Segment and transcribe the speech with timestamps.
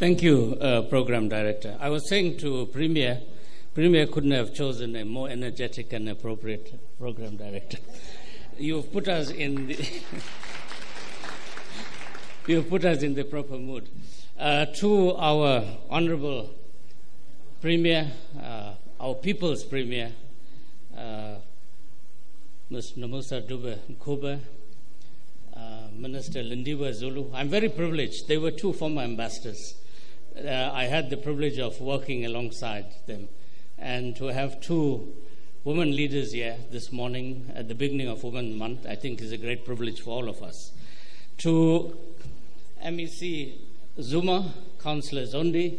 [0.00, 1.76] Thank you, uh, Program Director.
[1.78, 3.20] I was saying to Premier,
[3.74, 7.76] Premier couldn't have chosen a more energetic and appropriate Program Director.
[8.56, 9.76] You've put us in the
[12.46, 13.90] you've put us in the proper mood.
[14.38, 16.48] Uh, to our Honourable
[17.60, 18.10] Premier,
[18.42, 20.12] uh, our People's Premier,
[20.96, 21.34] uh,
[22.70, 22.92] Ms.
[22.96, 24.40] Nomusa Dube
[25.54, 25.60] uh,
[25.92, 27.30] Minister Lindiwe Zulu.
[27.34, 28.28] I'm very privileged.
[28.28, 29.74] They were two former ambassadors.
[30.36, 33.28] Uh, I had the privilege of working alongside them.
[33.78, 35.12] And to have two
[35.64, 39.36] women leaders here this morning at the beginning of Women's Month, I think is a
[39.36, 40.72] great privilege for all of us.
[41.38, 41.96] To
[42.84, 43.54] MEC
[44.00, 45.78] Zuma, Councillor Zondi,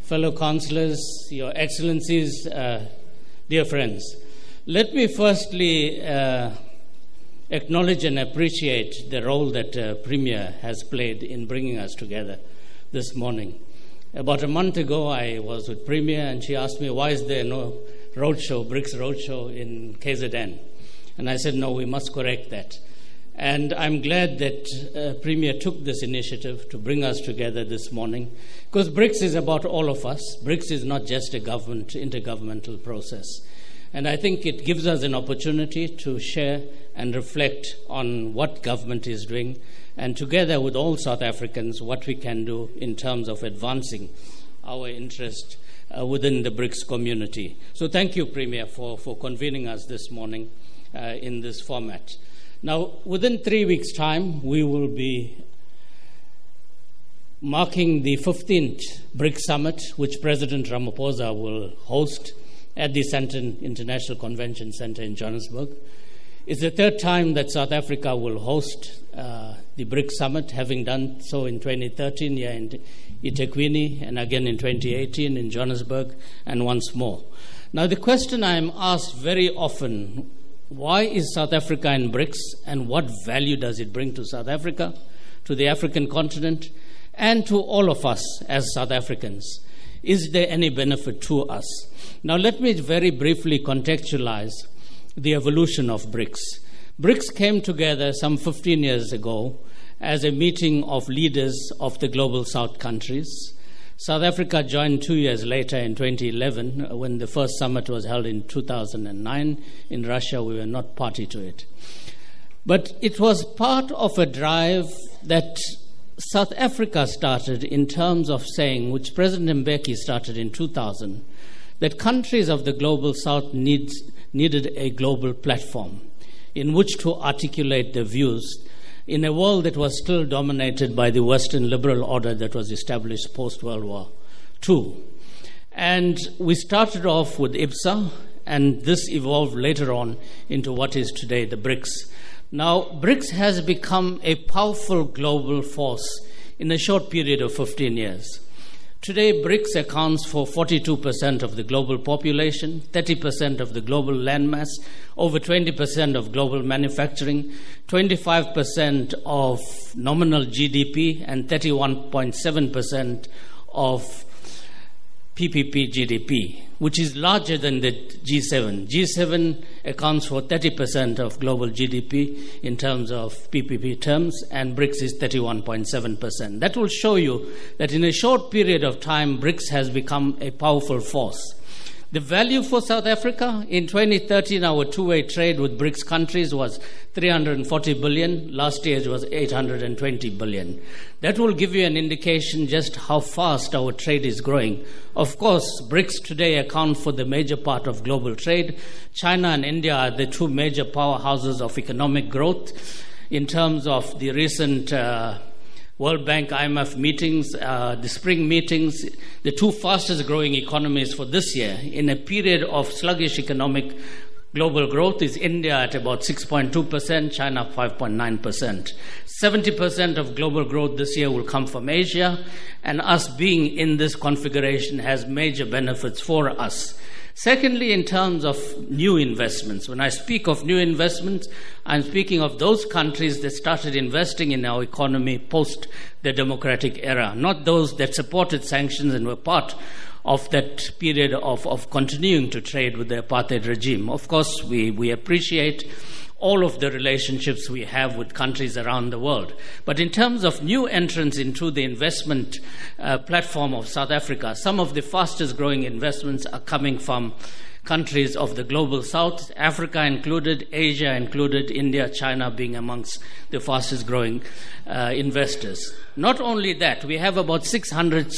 [0.00, 2.86] fellow councillors, Your Excellencies, uh,
[3.48, 4.16] dear friends,
[4.66, 6.50] let me firstly uh,
[7.50, 12.38] acknowledge and appreciate the role that uh, Premier has played in bringing us together
[12.92, 13.58] this morning.
[14.16, 17.44] About a month ago, I was with Premier, and she asked me, Why is there
[17.44, 17.82] no
[18.14, 20.58] roadshow, BRICS roadshow in KZN?
[21.18, 22.78] And I said, No, we must correct that.
[23.34, 28.34] And I'm glad that uh, Premier took this initiative to bring us together this morning
[28.72, 30.22] because BRICS is about all of us.
[30.42, 33.26] BRICS is not just a government, intergovernmental process.
[33.92, 36.62] And I think it gives us an opportunity to share
[36.94, 39.60] and reflect on what government is doing
[39.96, 44.10] and together with all South Africans, what we can do in terms of advancing
[44.64, 45.56] our interest
[45.96, 47.56] uh, within the BRICS community.
[47.72, 50.50] So thank you, Premier, for, for convening us this morning
[50.94, 52.16] uh, in this format.
[52.62, 55.44] Now, within three weeks' time, we will be
[57.40, 58.82] marking the 15th
[59.16, 62.32] BRICS Summit, which President Ramaphosa will host
[62.76, 65.68] at the Sandton International Convention Center in Johannesburg.
[66.46, 71.20] It's the third time that South Africa will host uh, the BRICS Summit, having done
[71.20, 72.68] so in 2013 here in
[73.24, 76.14] eThekwini and again in 2018 in Johannesburg
[76.46, 77.24] and once more.
[77.72, 80.30] Now, the question I am asked very often
[80.68, 84.94] why is South Africa in BRICS and what value does it bring to South Africa,
[85.46, 86.70] to the African continent,
[87.14, 89.66] and to all of us as South Africans?
[90.04, 91.66] Is there any benefit to us?
[92.22, 94.52] Now, let me very briefly contextualize
[95.16, 96.40] the evolution of BRICS.
[97.00, 99.58] BRICS came together some 15 years ago
[100.00, 103.54] as a meeting of leaders of the global south countries.
[103.98, 108.26] South Africa joined two years later in 2011 uh, when the first summit was held
[108.26, 109.64] in 2009.
[109.88, 111.64] In Russia, we were not party to it.
[112.66, 114.86] But it was part of a drive
[115.22, 115.56] that
[116.18, 121.24] South Africa started in terms of saying, which President Mbeki started in 2000,
[121.80, 123.94] that countries of the global south needs,
[124.36, 126.00] needed a global platform
[126.54, 128.64] in which to articulate their views
[129.06, 133.32] in a world that was still dominated by the Western liberal order that was established
[133.34, 134.10] post World War
[134.68, 134.96] II.
[135.72, 138.10] And we started off with IBSA,
[138.46, 140.16] and this evolved later on
[140.48, 142.10] into what is today the BRICS.
[142.50, 146.20] Now, BRICS has become a powerful global force
[146.58, 148.40] in a short period of 15 years.
[149.02, 154.68] Today, BRICS accounts for 42% of the global population, 30% of the global landmass,
[155.16, 157.52] over 20% of global manufacturing,
[157.86, 159.60] 25% of
[159.94, 163.28] nominal GDP, and 31.7%
[163.72, 164.25] of
[165.36, 168.88] PPP GDP, which is larger than the G7.
[168.88, 175.18] G7 accounts for 30% of global GDP in terms of PPP terms, and BRICS is
[175.20, 176.60] 31.7%.
[176.60, 180.50] That will show you that in a short period of time, BRICS has become a
[180.52, 181.55] powerful force.
[182.12, 186.78] The value for South Africa in 2013, our two-way trade with BRICS countries was
[187.14, 188.56] 340 billion.
[188.56, 190.80] Last year it was 820 billion.
[191.20, 194.84] That will give you an indication just how fast our trade is growing.
[195.16, 198.78] Of course, BRICS today account for the major part of global trade.
[199.12, 203.02] China and India are the two major powerhouses of economic growth.
[203.30, 205.38] In terms of the recent uh,
[205.98, 209.06] World Bank, IMF meetings, uh, the spring meetings,
[209.44, 213.96] the two fastest growing economies for this year in a period of sluggish economic
[214.54, 218.92] global growth is India at about 6.2%, China 5.9%.
[219.42, 222.44] 70% of global growth this year will come from Asia,
[222.84, 226.98] and us being in this configuration has major benefits for us.
[227.38, 231.46] Secondly, in terms of new investments, when I speak of new investments,
[231.84, 235.86] I'm speaking of those countries that started investing in our economy post
[236.22, 239.74] the democratic era, not those that supported sanctions and were part
[240.24, 244.08] of that period of, of continuing to trade with the apartheid regime.
[244.08, 245.84] Of course, we, we appreciate
[246.38, 249.54] all of the relationships we have with countries around the world.
[249.84, 252.58] But in terms of new entrants into the investment
[252.98, 257.32] uh, platform of South Africa, some of the fastest growing investments are coming from
[257.86, 264.06] countries of the global south, Africa included, Asia included, India, China being amongst the fastest
[264.06, 264.42] growing
[264.86, 265.94] uh, investors.
[266.16, 268.32] Not only that, we have about 600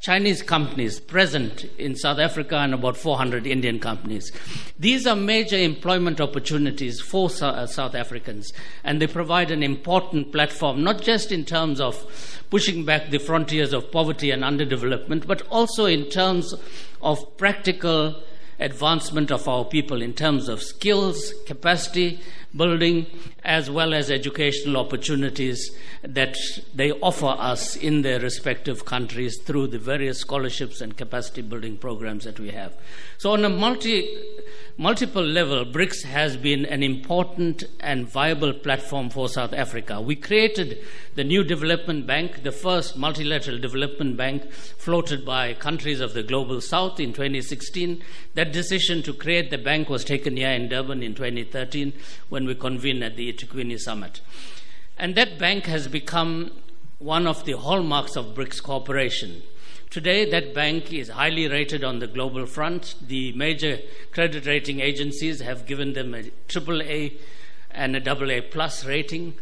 [0.00, 4.32] Chinese companies present in South Africa and about 400 Indian companies.
[4.78, 8.50] These are major employment opportunities for uh, South Africans,
[8.82, 13.74] and they provide an important platform, not just in terms of pushing back the frontiers
[13.74, 16.54] of poverty and underdevelopment, but also in terms
[17.02, 18.22] of practical
[18.60, 22.20] advancement of our people in terms of skills, capacity
[22.54, 23.06] building,
[23.44, 25.70] as well as educational opportunities
[26.02, 26.36] that
[26.74, 32.24] they offer us in their respective countries through the various scholarships and capacity building programs
[32.24, 32.72] that we have.
[33.18, 34.16] So, on a multi
[34.80, 40.00] multiple level, BRICS has been an important and viable platform for South Africa.
[40.00, 40.78] We created
[41.16, 46.62] the new development bank, the first multilateral development bank floated by countries of the global
[46.62, 48.02] south in 2016.
[48.32, 51.92] That decision to create the bank was taken here in Durban in 2013
[52.30, 54.22] when we convened at the eThekwini summit.
[54.96, 56.52] And that bank has become
[56.98, 59.42] one of the hallmarks of BRICS cooperation.
[59.90, 62.94] Today, that bank is highly rated on the global front.
[63.04, 63.80] The major
[64.12, 67.12] credit rating agencies have given them a triple A
[67.72, 69.34] and a double A plus rating.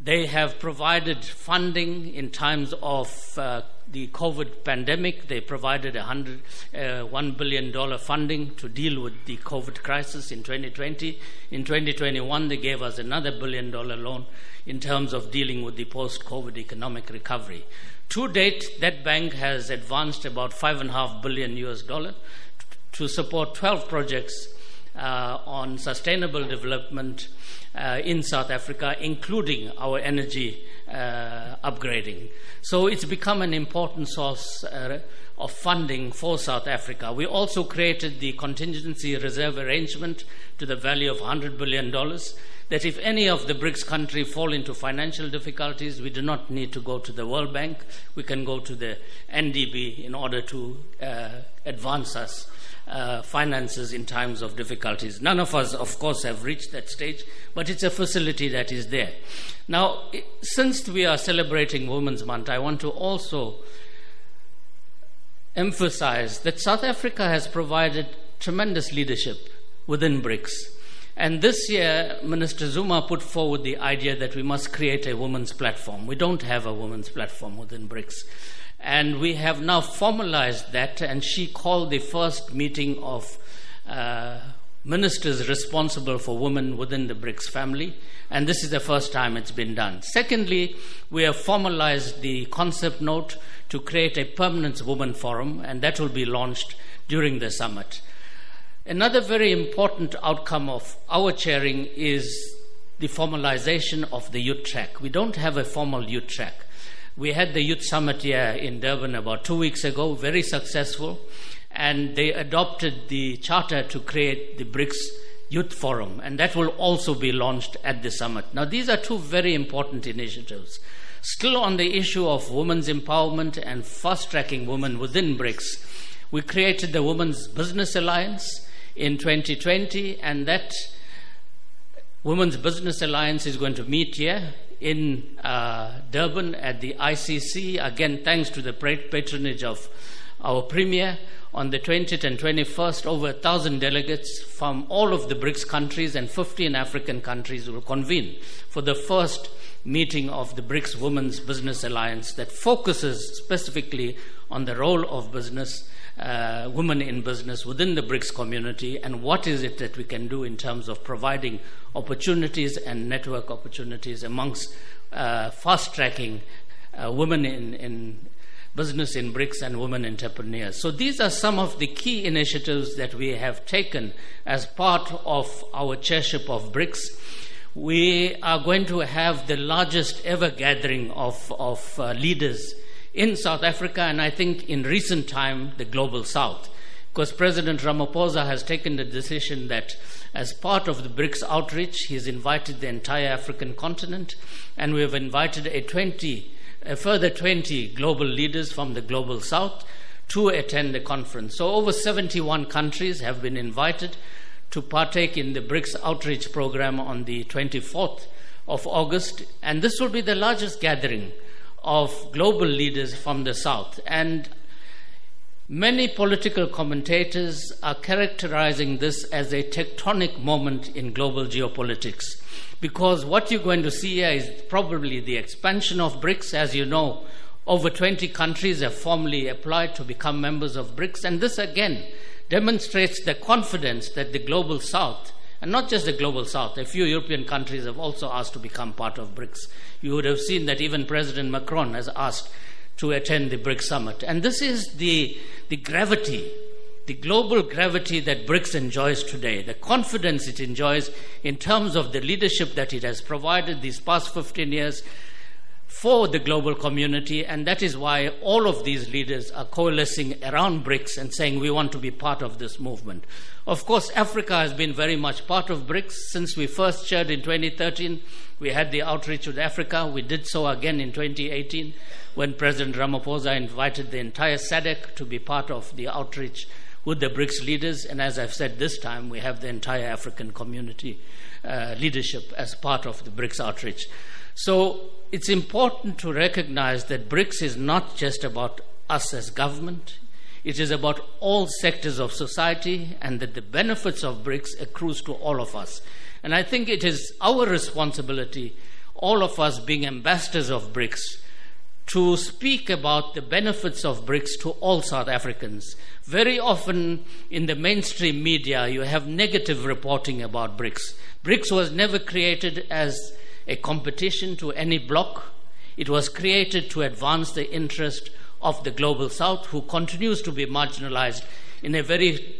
[0.00, 5.26] They have provided funding in times of uh, the COVID pandemic.
[5.26, 6.42] They provided hundred,
[6.72, 11.18] uh, $1 billion funding to deal with the COVID crisis in 2020.
[11.50, 14.26] In 2021, they gave us another billion dollar loan
[14.64, 17.64] in terms of dealing with the post COVID economic recovery.
[18.10, 22.14] To date, that bank has advanced about five and a half billion US dollar
[22.92, 24.48] to support 12 projects
[24.96, 27.28] uh, on sustainable development
[27.74, 32.30] uh, in South Africa, including our energy uh, upgrading.
[32.62, 35.00] So it's become an important source uh,
[35.38, 37.12] of funding for South Africa.
[37.12, 40.24] We also created the contingency reserve arrangement
[40.58, 41.90] to the value of $100 billion
[42.68, 46.72] that if any of the BRICS countries fall into financial difficulties, we do not need
[46.72, 47.78] to go to the World Bank.
[48.14, 48.98] We can go to the
[49.32, 51.28] NDB in order to uh,
[51.64, 52.50] advance us.
[52.88, 55.20] Uh, finances in times of difficulties.
[55.20, 58.90] None of us, of course, have reached that stage, but it's a facility that is
[58.90, 59.10] there.
[59.66, 60.04] Now,
[60.42, 63.56] since we are celebrating Women's Month, I want to also
[65.56, 68.06] emphasize that South Africa has provided
[68.38, 69.48] tremendous leadership
[69.88, 70.75] within BRICS.
[71.16, 75.52] And this year, Minister Zuma put forward the idea that we must create a women's
[75.52, 76.06] platform.
[76.06, 78.24] We don't have a women's platform within BRICS.
[78.80, 83.38] And we have now formalized that, and she called the first meeting of
[83.88, 84.40] uh,
[84.84, 87.94] ministers responsible for women within the BRICS family,
[88.30, 90.02] and this is the first time it's been done.
[90.02, 90.76] Secondly,
[91.10, 93.36] we have formalized the concept note
[93.68, 96.76] to create a permanent women forum, and that will be launched
[97.08, 98.00] during the summit.
[98.88, 102.54] Another very important outcome of our chairing is
[103.00, 105.00] the formalization of the youth track.
[105.00, 106.54] We don't have a formal youth track.
[107.16, 111.18] We had the youth summit here in Durban about two weeks ago, very successful,
[111.72, 114.98] and they adopted the charter to create the BRICS
[115.48, 118.44] Youth Forum, and that will also be launched at the summit.
[118.54, 120.78] Now, these are two very important initiatives.
[121.22, 125.84] Still on the issue of women's empowerment and fast tracking women within BRICS,
[126.30, 128.62] we created the Women's Business Alliance
[128.96, 130.72] in 2020, and that
[132.22, 138.22] Women's Business Alliance is going to meet here in uh, Durban at the ICC, again,
[138.24, 139.88] thanks to the patronage of
[140.40, 141.18] our Premier.
[141.54, 146.14] On the 20th and 21st, over a thousand delegates from all of the BRICS countries
[146.14, 148.36] and 15 African countries will convene
[148.68, 149.48] for the first
[149.82, 154.18] meeting of the BRICS Women's Business Alliance that focuses specifically
[154.50, 155.88] on the role of business
[156.18, 160.28] uh, women in business within the BRICS community and what is it that we can
[160.28, 161.60] do in terms of providing
[161.94, 164.74] opportunities and network opportunities amongst
[165.12, 166.40] uh, fast tracking
[166.94, 168.26] uh, women in, in
[168.74, 170.76] business in BRICS and women entrepreneurs.
[170.76, 174.12] So these are some of the key initiatives that we have taken
[174.44, 177.18] as part of our chairship of BRICS.
[177.74, 182.74] We are going to have the largest ever gathering of, of uh, leaders
[183.16, 186.68] in South Africa and I think in recent time the global south.
[187.12, 189.96] Because President Ramaphosa has taken the decision that
[190.34, 194.34] as part of the BRICS outreach, he's invited the entire African continent,
[194.76, 196.52] and we have invited a 20,
[196.84, 199.82] a further 20 global leaders from the global south
[200.28, 201.56] to attend the conference.
[201.56, 204.18] So over 71 countries have been invited
[204.72, 208.26] to partake in the BRICS outreach program on the 24th
[208.68, 211.32] of August, and this will be the largest gathering
[211.86, 214.00] of global leaders from the South.
[214.06, 214.50] And
[215.68, 222.42] many political commentators are characterizing this as a tectonic moment in global geopolitics
[222.80, 226.54] because what you're going to see here is probably the expansion of BRICS.
[226.54, 227.24] As you know,
[227.66, 232.04] over 20 countries have formally applied to become members of BRICS, and this again
[232.48, 237.04] demonstrates the confidence that the global south, and not just the global south, a few
[237.04, 239.68] European countries have also asked to become part of BRICS.
[240.00, 242.50] You would have seen that even President Macron has asked
[242.98, 244.22] to attend the BRICS summit.
[244.22, 246.50] And this is the, the gravity,
[247.06, 251.10] the global gravity that BRICS enjoys today, the confidence it enjoys
[251.42, 255.02] in terms of the leadership that it has provided these past 15 years
[255.86, 260.84] for the global community, and that is why all of these leaders are coalescing around
[260.84, 263.24] BRICS and saying we want to be part of this movement.
[263.66, 267.40] Of course, Africa has been very much part of BRICS since we first chaired in
[267.40, 268.20] 2013.
[268.58, 270.06] We had the outreach with Africa.
[270.06, 271.94] We did so again in 2018
[272.34, 276.68] when President Ramaphosa invited the entire SADC to be part of the outreach
[277.04, 278.04] with the BRICS leaders.
[278.04, 281.20] And as I've said this time, we have the entire African community
[281.64, 284.06] uh, leadership as part of the BRICS outreach.
[284.56, 290.18] So it's important to recognize that BRICS is not just about us as government,
[290.64, 295.34] it is about all sectors of society, and that the benefits of BRICS accrues to
[295.34, 296.00] all of us.
[296.42, 298.74] And I think it is our responsibility,
[299.14, 301.20] all of us being ambassadors of BRICS,
[302.06, 305.96] to speak about the benefits of BRICS to all South Africans.
[306.24, 311.14] Very often in the mainstream media, you have negative reporting about BRICS.
[311.44, 313.32] BRICS was never created as
[313.66, 315.52] a competition to any bloc.
[315.96, 318.30] It was created to advance the interest
[318.62, 321.44] of the global south, who continues to be marginalized
[321.82, 322.56] in a very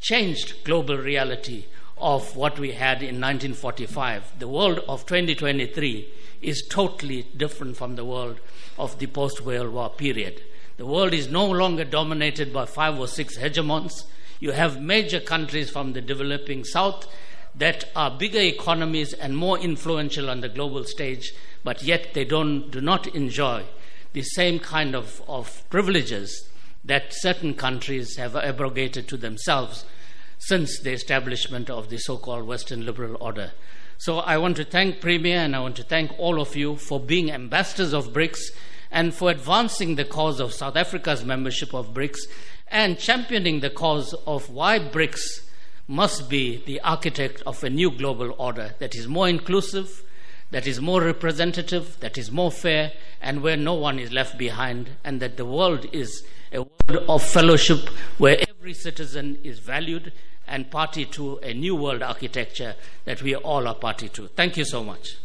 [0.00, 1.64] changed global reality
[1.96, 4.38] of what we had in 1945.
[4.38, 6.08] The world of 2023
[6.42, 8.40] is totally different from the world
[8.78, 10.42] of the post World War period.
[10.76, 14.04] The world is no longer dominated by five or six hegemons.
[14.40, 17.06] You have major countries from the developing south
[17.54, 21.32] that are bigger economies and more influential on the global stage,
[21.64, 23.64] but yet they don't, do not enjoy
[24.12, 26.48] the same kind of, of privileges
[26.84, 29.84] that certain countries have abrogated to themselves
[30.38, 33.52] since the establishment of the so called Western liberal order.
[33.98, 36.98] So I want to thank Premier and I want to thank all of you for
[36.98, 38.50] being ambassadors of BRICS
[38.90, 42.18] and for advancing the cause of South Africa's membership of BRICS
[42.66, 45.42] and championing the cause of why BRICS
[45.88, 50.02] must be the architect of a new global order that is more inclusive,
[50.50, 54.90] that is more representative, that is more fair, and where no one is left behind,
[55.04, 60.12] and that the world is a world of fellowship where every citizen is valued
[60.46, 62.74] and party to a new world architecture
[63.04, 64.28] that we all are party to.
[64.28, 65.16] Thank you so much.